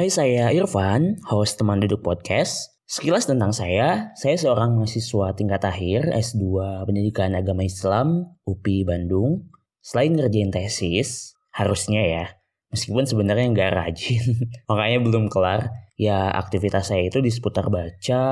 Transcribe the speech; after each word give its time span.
Hai, 0.00 0.08
saya 0.08 0.48
Irfan, 0.48 1.20
host 1.28 1.60
teman 1.60 1.76
duduk 1.76 2.00
podcast. 2.00 2.72
Sekilas 2.88 3.28
tentang 3.28 3.52
saya, 3.52 4.16
saya 4.16 4.32
seorang 4.32 4.80
mahasiswa 4.80 5.36
tingkat 5.36 5.60
akhir 5.60 6.08
S2 6.16 6.56
Pendidikan 6.88 7.36
Agama 7.36 7.68
Islam 7.68 8.32
UPI 8.48 8.88
Bandung. 8.88 9.52
Selain 9.84 10.16
ngerjain 10.16 10.48
tesis, 10.48 11.36
harusnya 11.52 12.00
ya, 12.00 12.24
meskipun 12.72 13.04
sebenarnya 13.04 13.52
nggak 13.52 13.72
rajin, 13.76 14.24
makanya 14.72 15.04
belum 15.04 15.28
kelar, 15.28 15.68
ya 16.00 16.32
aktivitas 16.32 16.96
saya 16.96 17.04
itu 17.04 17.20
di 17.20 17.28
seputar 17.28 17.68
baca, 17.68 18.24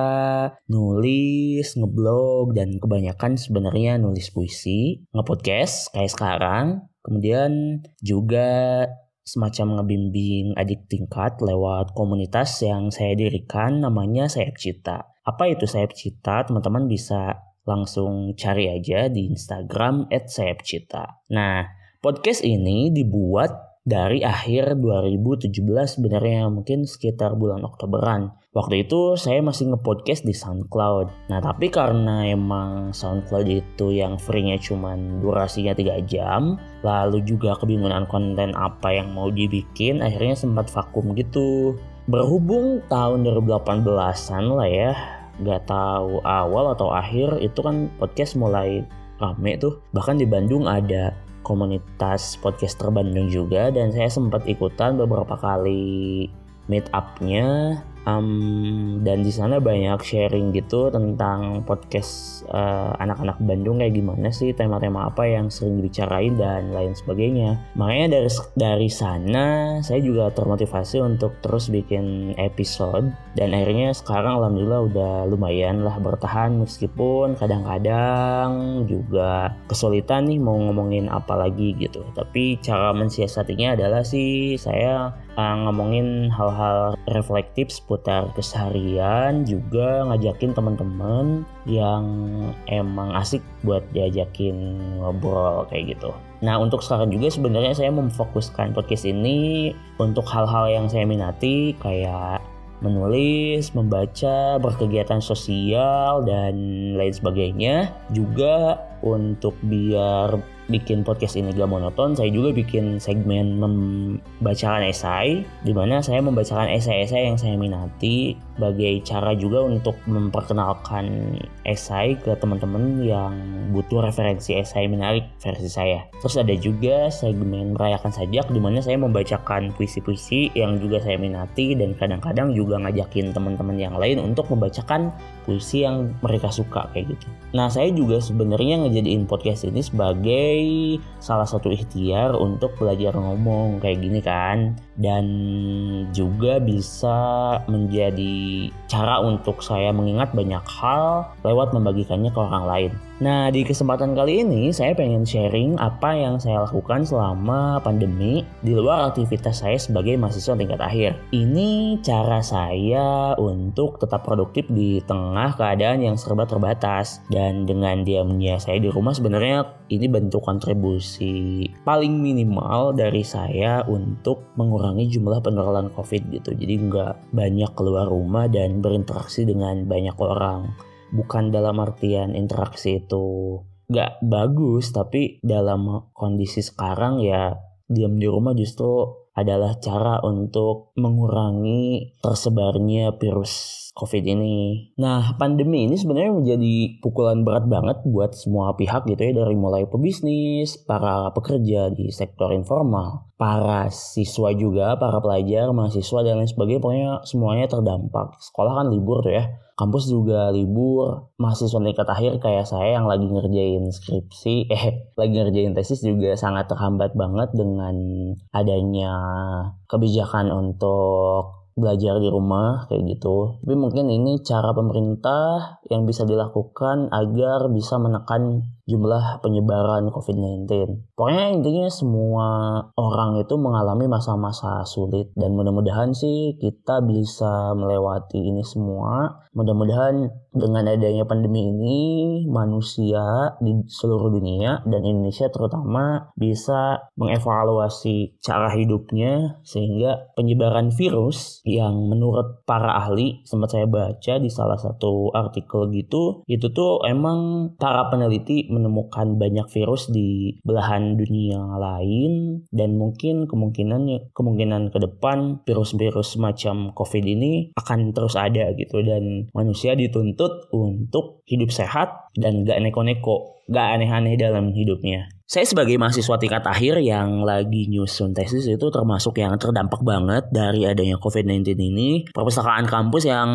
nulis, 0.72 1.68
ngeblog, 1.76 2.56
dan 2.56 2.80
kebanyakan 2.80 3.36
sebenarnya 3.36 4.00
nulis 4.00 4.32
puisi, 4.32 5.04
ngepodcast 5.12 5.92
kayak 5.92 6.16
sekarang, 6.16 6.88
kemudian 7.04 7.84
juga 8.00 8.88
semacam 9.28 9.84
ngebimbing 9.84 10.56
adik 10.56 10.88
tingkat 10.88 11.36
lewat 11.44 11.92
komunitas 11.92 12.64
yang 12.64 12.88
saya 12.88 13.12
dirikan 13.12 13.84
namanya 13.84 14.24
Sayap 14.24 14.56
Cita. 14.56 15.12
Apa 15.20 15.52
itu 15.52 15.68
Sayap 15.68 15.92
Cita? 15.92 16.48
Teman-teman 16.48 16.88
bisa 16.88 17.44
langsung 17.68 18.32
cari 18.32 18.72
aja 18.72 19.12
di 19.12 19.28
Instagram 19.28 20.08
@sayapcita. 20.08 21.28
Nah, 21.36 21.68
podcast 22.00 22.40
ini 22.40 22.88
dibuat 22.88 23.67
dari 23.88 24.20
akhir 24.20 24.76
2017 24.76 25.48
sebenarnya 25.96 26.52
mungkin 26.52 26.84
sekitar 26.84 27.40
bulan 27.40 27.64
Oktoberan. 27.64 28.36
Waktu 28.52 28.84
itu 28.84 29.16
saya 29.16 29.40
masih 29.40 29.72
ngepodcast 29.72 30.28
di 30.28 30.36
SoundCloud. 30.36 31.32
Nah 31.32 31.40
tapi 31.40 31.72
karena 31.72 32.28
emang 32.28 32.92
SoundCloud 32.92 33.48
itu 33.48 33.96
yang 33.96 34.20
free-nya 34.20 34.60
cuman 34.60 35.24
durasinya 35.24 35.72
3 35.72 36.04
jam, 36.04 36.60
lalu 36.84 37.24
juga 37.24 37.56
kebingungan 37.56 38.04
konten 38.12 38.52
apa 38.52 38.92
yang 38.92 39.16
mau 39.16 39.32
dibikin, 39.32 40.04
akhirnya 40.04 40.36
sempat 40.36 40.68
vakum 40.68 41.16
gitu. 41.16 41.80
Berhubung 42.08 42.84
tahun 42.92 43.24
2018-an 43.24 44.44
lah 44.52 44.68
ya, 44.68 44.92
gak 45.44 45.68
tahu 45.68 46.20
awal 46.24 46.76
atau 46.76 46.92
akhir 46.92 47.40
itu 47.40 47.60
kan 47.64 47.88
podcast 47.96 48.36
mulai 48.36 48.84
rame 49.16 49.56
tuh. 49.60 49.80
Bahkan 49.92 50.20
di 50.20 50.26
Bandung 50.26 50.64
ada 50.64 51.12
komunitas 51.48 52.36
podcaster 52.44 52.92
Bandung 52.92 53.32
juga 53.32 53.72
dan 53.72 53.88
saya 53.88 54.12
sempat 54.12 54.44
ikutan 54.44 55.00
beberapa 55.00 55.40
kali 55.40 56.28
meet 56.68 56.84
up-nya 56.92 57.80
um, 58.06 59.00
dan 59.02 59.24
di 59.24 59.32
sana 59.32 59.58
banyak 59.58 59.98
sharing 60.04 60.54
gitu 60.54 60.92
tentang 60.92 61.64
podcast 61.64 62.44
uh, 62.52 62.94
anak-anak 63.00 63.38
Bandung 63.42 63.82
kayak 63.82 63.96
gimana 63.96 64.28
sih 64.30 64.52
tema-tema 64.52 65.10
apa 65.10 65.26
yang 65.26 65.48
sering 65.48 65.80
dibicarain 65.80 66.36
dan 66.38 66.70
lain 66.70 66.92
sebagainya. 66.94 67.58
Makanya 67.74 68.20
dari 68.20 68.30
dari 68.54 68.90
sana 68.92 69.78
saya 69.82 69.98
juga 70.04 70.30
termotivasi 70.30 71.02
untuk 71.02 71.34
terus 71.42 71.72
bikin 71.72 72.36
episode 72.38 73.10
dan 73.34 73.54
akhirnya 73.54 73.94
sekarang 73.94 74.38
alhamdulillah 74.42 74.82
udah 74.90 75.14
lumayan 75.30 75.82
lah 75.82 75.96
bertahan 75.98 76.58
meskipun 76.58 77.38
kadang-kadang 77.38 78.82
juga 78.86 79.54
kesulitan 79.70 80.26
nih 80.28 80.38
mau 80.42 80.58
ngomongin 80.58 81.06
apa 81.10 81.34
lagi 81.38 81.74
gitu. 81.78 82.02
Tapi 82.12 82.58
cara 82.60 82.90
mensiasatinya 82.92 83.78
adalah 83.78 84.02
sih 84.02 84.58
saya 84.58 85.14
uh, 85.38 85.56
ngomongin 85.64 86.28
hal-hal 86.34 86.98
reflektif 87.14 87.70
seputar 87.70 88.26
keseharian 88.34 89.46
juga 89.46 90.02
ngajakin 90.10 90.52
teman-teman 90.52 91.46
yang 91.64 92.04
emang 92.66 93.14
asik 93.14 93.40
buat 93.62 93.86
diajakin 93.94 94.82
ngobrol 94.98 95.64
kayak 95.70 95.94
gitu. 95.96 96.10
Nah 96.42 96.58
untuk 96.58 96.82
sekarang 96.82 97.14
juga 97.14 97.30
sebenarnya 97.30 97.78
saya 97.78 97.94
memfokuskan 97.94 98.74
podcast 98.74 99.06
ini 99.06 99.70
untuk 100.02 100.26
hal-hal 100.26 100.66
yang 100.66 100.86
saya 100.90 101.06
minati 101.06 101.78
kayak 101.78 102.42
menulis, 102.78 103.74
membaca, 103.74 104.54
berkegiatan 104.62 105.18
sosial 105.18 106.22
dan 106.22 106.54
lain 106.94 107.14
sebagainya. 107.14 107.90
Juga 108.14 108.78
untuk 109.02 109.58
biar 109.66 110.38
bikin 110.68 111.02
podcast 111.02 111.34
ini 111.40 111.52
gak 111.56 111.68
monoton, 111.68 112.12
saya 112.12 112.28
juga 112.28 112.52
bikin 112.52 113.00
segmen 113.00 113.56
membacakan 113.56 114.84
esai, 114.84 115.42
di 115.64 115.72
mana 115.72 116.04
saya 116.04 116.20
membacakan 116.20 116.68
esai-esai 116.68 117.28
yang 117.32 117.40
saya 117.40 117.56
minati 117.56 118.36
sebagai 118.58 119.06
cara 119.06 119.38
juga 119.38 119.62
untuk 119.62 119.94
memperkenalkan 120.10 121.38
esai 121.62 122.18
ke 122.18 122.34
teman-teman 122.42 122.98
yang 123.06 123.32
butuh 123.70 124.02
referensi 124.02 124.58
esai 124.58 124.90
menarik 124.90 125.30
versi 125.38 125.70
saya. 125.70 126.02
Terus 126.18 126.42
ada 126.42 126.54
juga 126.58 127.06
segmen 127.14 127.78
merayakan 127.78 128.10
sajak, 128.10 128.50
di 128.50 128.58
mana 128.58 128.82
saya 128.82 128.98
membacakan 128.98 129.70
puisi-puisi 129.78 130.50
yang 130.58 130.82
juga 130.82 130.98
saya 130.98 131.14
minati 131.22 131.78
dan 131.78 131.94
kadang-kadang 131.94 132.50
juga 132.50 132.82
ngajakin 132.82 133.30
teman-teman 133.30 133.78
yang 133.78 133.94
lain 133.94 134.18
untuk 134.18 134.50
membacakan 134.50 135.14
puisi 135.46 135.86
yang 135.86 136.10
mereka 136.18 136.50
suka 136.50 136.90
kayak 136.90 137.14
gitu. 137.14 137.30
Nah 137.54 137.70
saya 137.70 137.94
juga 137.94 138.18
sebenarnya 138.18 138.82
ngejadiin 138.82 139.30
podcast 139.30 139.64
ini 139.70 139.86
sebagai 139.86 140.58
salah 141.22 141.46
satu 141.46 141.70
ikhtiar 141.70 142.34
untuk 142.34 142.74
belajar 142.74 143.14
ngomong 143.14 143.78
kayak 143.78 144.02
gini 144.02 144.20
kan 144.20 144.74
dan 144.98 145.24
juga 146.10 146.58
bisa 146.58 147.16
menjadi 147.70 148.47
cara 148.86 149.20
untuk 149.22 149.60
saya 149.64 149.90
mengingat 149.90 150.32
banyak 150.32 150.62
hal 150.64 151.32
lewat 151.42 151.72
membagikannya 151.74 152.30
ke 152.30 152.40
orang 152.40 152.64
lain. 152.68 152.92
Nah, 153.18 153.50
di 153.50 153.66
kesempatan 153.66 154.14
kali 154.14 154.46
ini 154.46 154.70
saya 154.70 154.94
pengen 154.94 155.26
sharing 155.26 155.74
apa 155.82 156.14
yang 156.14 156.38
saya 156.38 156.62
lakukan 156.62 157.02
selama 157.02 157.82
pandemi 157.82 158.46
di 158.62 158.78
luar 158.78 159.10
aktivitas 159.10 159.66
saya 159.66 159.74
sebagai 159.74 160.14
mahasiswa 160.14 160.54
tingkat 160.54 160.78
akhir. 160.78 161.18
Ini 161.34 161.98
cara 161.98 162.38
saya 162.38 163.34
untuk 163.34 163.98
tetap 163.98 164.22
produktif 164.22 164.70
di 164.70 165.02
tengah 165.02 165.58
keadaan 165.58 166.06
yang 166.06 166.14
serba 166.14 166.46
terbatas 166.46 167.18
dan 167.26 167.66
dengan 167.66 168.06
diamnya 168.06 168.54
saya 168.62 168.78
di 168.78 168.86
rumah 168.86 169.10
sebenarnya 169.10 169.66
ini 169.90 170.06
bentuk 170.06 170.46
kontribusi 170.46 171.66
paling 171.82 172.22
minimal 172.22 172.94
dari 172.94 173.26
saya 173.26 173.82
untuk 173.90 174.46
mengurangi 174.54 175.10
jumlah 175.10 175.42
penularan 175.42 175.90
COVID 175.90 176.30
gitu. 176.38 176.54
Jadi 176.54 176.74
nggak 176.86 177.34
banyak 177.34 177.70
keluar 177.74 178.06
rumah 178.06 178.46
dan 178.46 178.78
berinteraksi 178.78 179.42
dengan 179.42 179.90
banyak 179.90 180.14
orang 180.22 180.70
bukan 181.12 181.50
dalam 181.54 181.80
artian 181.80 182.36
interaksi 182.36 183.00
itu 183.00 183.58
gak 183.88 184.20
bagus 184.20 184.92
tapi 184.92 185.40
dalam 185.40 186.12
kondisi 186.12 186.60
sekarang 186.60 187.24
ya 187.24 187.56
diam 187.88 188.20
di 188.20 188.28
rumah 188.28 188.52
justru 188.52 189.08
adalah 189.38 189.78
cara 189.78 190.18
untuk 190.26 190.90
mengurangi 190.98 192.18
tersebarnya 192.18 193.14
virus 193.16 193.86
COVID 193.94 194.24
ini. 194.30 194.90
Nah, 194.98 195.38
pandemi 195.38 195.86
ini 195.86 195.94
sebenarnya 195.94 196.34
menjadi 196.34 196.74
pukulan 197.02 197.46
berat 197.46 197.66
banget 197.70 198.02
buat 198.06 198.34
semua 198.34 198.74
pihak 198.74 199.06
gitu 199.06 199.18
ya 199.18 199.32
dari 199.42 199.54
mulai 199.58 199.86
pebisnis, 199.86 200.78
para 200.82 201.30
pekerja 201.34 201.90
di 201.90 202.10
sektor 202.10 202.50
informal, 202.54 203.27
para 203.38 203.86
siswa 203.94 204.50
juga, 204.50 204.98
para 204.98 205.22
pelajar, 205.22 205.70
mahasiswa 205.70 206.26
dan 206.26 206.42
lain 206.42 206.50
sebagainya 206.50 206.82
pokoknya 206.82 207.10
semuanya 207.22 207.70
terdampak. 207.70 208.34
Sekolah 208.42 208.82
kan 208.82 208.86
libur 208.90 209.22
tuh 209.22 209.32
ya 209.38 209.46
kampus 209.78 210.10
juga 210.10 210.50
libur 210.50 211.30
mahasiswa 211.38 211.78
tingkat 211.78 212.08
akhir 212.10 212.42
kayak 212.42 212.66
saya 212.66 212.98
yang 212.98 213.06
lagi 213.06 213.30
ngerjain 213.30 213.86
skripsi 213.86 214.66
eh 214.74 215.14
lagi 215.14 215.38
ngerjain 215.38 215.70
tesis 215.70 216.02
juga 216.02 216.34
sangat 216.34 216.66
terhambat 216.66 217.14
banget 217.14 217.54
dengan 217.54 217.94
adanya 218.50 219.14
kebijakan 219.86 220.50
untuk 220.50 221.62
belajar 221.78 222.18
di 222.18 222.26
rumah 222.26 222.90
kayak 222.90 223.06
gitu. 223.06 223.62
Tapi 223.62 223.74
mungkin 223.78 224.10
ini 224.10 224.42
cara 224.42 224.74
pemerintah 224.74 225.78
yang 225.86 226.10
bisa 226.10 226.26
dilakukan 226.26 227.06
agar 227.14 227.70
bisa 227.70 228.02
menekan 228.02 228.66
jumlah 228.88 229.44
penyebaran 229.44 230.08
COVID-19. 230.08 230.64
Pokoknya 231.12 231.52
intinya 231.52 231.86
semua 231.92 232.48
orang 232.96 233.36
itu 233.44 233.54
mengalami 233.60 234.08
masa-masa 234.08 234.80
sulit 234.88 235.28
dan 235.36 235.52
mudah-mudahan 235.52 236.16
sih 236.16 236.56
kita 236.56 237.04
bisa 237.04 237.76
melewati 237.76 238.40
ini 238.40 238.64
semua. 238.64 239.44
Mudah-mudahan 239.52 240.32
dengan 240.58 240.88
adanya 240.88 241.28
pandemi 241.28 241.68
ini 241.68 241.98
manusia 242.48 243.54
di 243.60 243.84
seluruh 243.86 244.32
dunia 244.32 244.82
dan 244.88 245.04
Indonesia 245.04 245.46
terutama 245.52 246.32
bisa 246.34 247.12
mengevaluasi 247.14 248.40
cara 248.40 248.72
hidupnya 248.72 249.60
sehingga 249.62 250.32
penyebaran 250.34 250.90
virus 250.90 251.60
yang 251.68 251.94
menurut 252.08 252.64
para 252.64 252.96
ahli 252.96 253.44
sempat 253.44 253.76
saya 253.76 253.86
baca 253.86 254.34
di 254.40 254.48
salah 254.48 254.80
satu 254.80 255.30
artikel 255.36 255.92
gitu 255.92 256.42
itu 256.48 256.66
tuh 256.72 257.04
emang 257.04 257.72
para 257.76 258.08
peneliti 258.08 258.66
menemukan 258.78 259.34
banyak 259.34 259.66
virus 259.74 260.06
di 260.08 260.54
belahan 260.62 261.18
dunia 261.18 261.58
lain 261.58 262.62
dan 262.70 262.94
mungkin 262.94 263.50
kemungkinan 263.50 264.32
kemungkinan 264.32 264.94
ke 264.94 264.98
depan 265.02 265.60
virus-virus 265.66 266.38
semacam 266.38 266.94
COVID 266.94 267.24
ini 267.26 267.74
akan 267.74 268.14
terus 268.14 268.38
ada 268.38 268.70
gitu. 268.78 269.02
Dan 269.02 269.50
manusia 269.52 269.98
dituntut 269.98 270.70
untuk 270.70 271.42
hidup 271.48 271.74
sehat 271.74 272.27
dan 272.38 272.62
gak 272.62 272.78
neko-neko, 272.78 273.66
gak 273.66 273.98
aneh-aneh 273.98 274.38
dalam 274.38 274.70
hidupnya. 274.70 275.26
Saya 275.48 275.64
sebagai 275.64 275.96
mahasiswa 275.96 276.36
tingkat 276.36 276.60
akhir 276.60 277.00
yang 277.00 277.40
lagi 277.40 277.88
nyusun 277.88 278.36
tesis 278.36 278.68
itu 278.68 278.86
termasuk 278.92 279.40
yang 279.40 279.56
terdampak 279.56 280.04
banget 280.04 280.44
dari 280.52 280.84
adanya 280.84 281.16
COVID-19 281.16 281.72
ini. 281.72 282.28
Perpustakaan 282.36 282.84
kampus 282.84 283.24
yang 283.32 283.48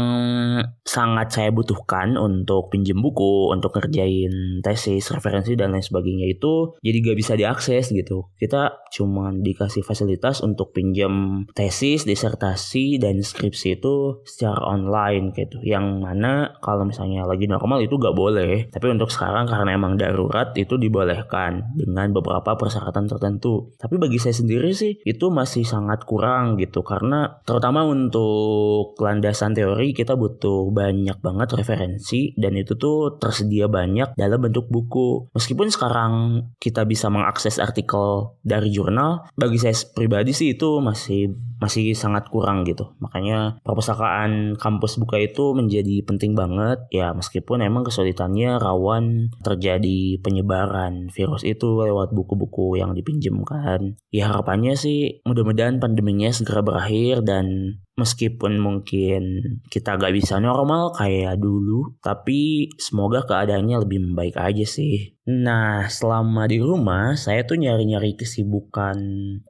sangat 0.82 1.30
saya 1.30 1.54
butuhkan 1.54 2.18
untuk 2.18 2.74
pinjem 2.74 2.98
buku, 2.98 3.54
untuk 3.54 3.78
ngerjain 3.78 4.66
tesis, 4.66 5.06
referensi, 5.14 5.54
dan 5.54 5.70
lain 5.70 5.86
sebagainya 5.86 6.34
itu 6.34 6.74
jadi 6.82 6.98
gak 6.98 7.18
bisa 7.22 7.34
diakses 7.38 7.94
gitu. 7.94 8.26
Kita 8.42 8.90
cuma 8.90 9.30
dikasih 9.30 9.86
fasilitas 9.86 10.42
untuk 10.42 10.74
pinjam 10.74 11.46
tesis, 11.54 12.10
disertasi, 12.10 12.98
dan 12.98 13.22
skripsi 13.22 13.78
itu 13.78 14.26
secara 14.26 14.66
online 14.66 15.30
gitu. 15.38 15.62
Yang 15.62 16.02
mana 16.02 16.58
kalau 16.58 16.90
misalnya 16.90 17.30
lagi 17.30 17.46
normal 17.46 17.86
itu 17.86 18.02
gak 18.02 18.18
boleh. 18.18 18.73
Tapi 18.74 18.90
untuk 18.90 19.14
sekarang 19.14 19.46
karena 19.46 19.78
emang 19.78 19.96
darurat 19.96 20.50
itu 20.58 20.82
dibolehkan 20.82 21.78
dengan 21.78 22.10
beberapa 22.10 22.58
persyaratan 22.58 23.06
tertentu. 23.06 23.70
Tapi 23.78 24.02
bagi 24.02 24.18
saya 24.18 24.34
sendiri 24.34 24.74
sih 24.74 24.98
itu 25.06 25.30
masih 25.30 25.62
sangat 25.62 26.10
kurang 26.10 26.58
gitu 26.58 26.82
karena 26.82 27.38
terutama 27.46 27.86
untuk 27.86 28.98
landasan 28.98 29.54
teori 29.54 29.94
kita 29.94 30.18
butuh 30.18 30.74
banyak 30.74 31.22
banget 31.22 31.54
referensi 31.54 32.34
dan 32.34 32.58
itu 32.58 32.74
tuh 32.74 33.22
tersedia 33.22 33.70
banyak 33.70 34.18
dalam 34.18 34.42
bentuk 34.42 34.68
buku. 34.74 35.30
Meskipun 35.38 35.70
sekarang 35.70 36.14
kita 36.58 36.90
bisa 36.90 37.14
mengakses 37.14 37.62
artikel 37.62 38.34
dari 38.42 38.74
jurnal, 38.74 39.30
bagi 39.38 39.62
saya 39.62 39.78
pribadi 39.94 40.34
sih 40.34 40.58
itu 40.58 40.82
masih 40.82 41.30
masih 41.62 41.96
sangat 41.96 42.28
kurang 42.28 42.68
gitu. 42.68 42.92
Makanya 43.00 43.64
perpustakaan 43.64 44.60
kampus 44.60 45.00
buka 45.00 45.16
itu 45.16 45.56
menjadi 45.56 46.04
penting 46.04 46.36
banget 46.36 46.84
ya 46.92 47.16
meskipun 47.16 47.64
emang 47.64 47.88
kesulitannya 47.88 48.53
rawan 48.58 49.34
terjadi 49.42 50.20
penyebaran 50.20 51.10
virus 51.14 51.46
itu 51.46 51.80
lewat 51.80 52.12
buku-buku 52.12 52.82
yang 52.82 52.98
dipinjamkan. 52.98 53.96
Ya 54.10 54.30
harapannya 54.30 54.74
sih 54.76 55.22
mudah-mudahan 55.24 55.78
pandeminya 55.78 56.30
segera 56.34 56.66
berakhir 56.66 57.22
dan 57.26 57.78
meskipun 57.94 58.58
mungkin 58.58 59.22
kita 59.70 60.02
gak 60.02 60.14
bisa 60.14 60.42
normal 60.42 60.94
kayak 60.98 61.38
dulu, 61.38 61.94
tapi 62.02 62.70
semoga 62.82 63.22
keadaannya 63.26 63.86
lebih 63.86 64.00
membaik 64.12 64.38
aja 64.38 64.66
sih. 64.66 65.14
Nah, 65.24 65.88
selama 65.88 66.52
di 66.52 66.60
rumah, 66.60 67.16
saya 67.16 67.48
tuh 67.48 67.56
nyari-nyari 67.56 68.20
kesibukan 68.20 68.98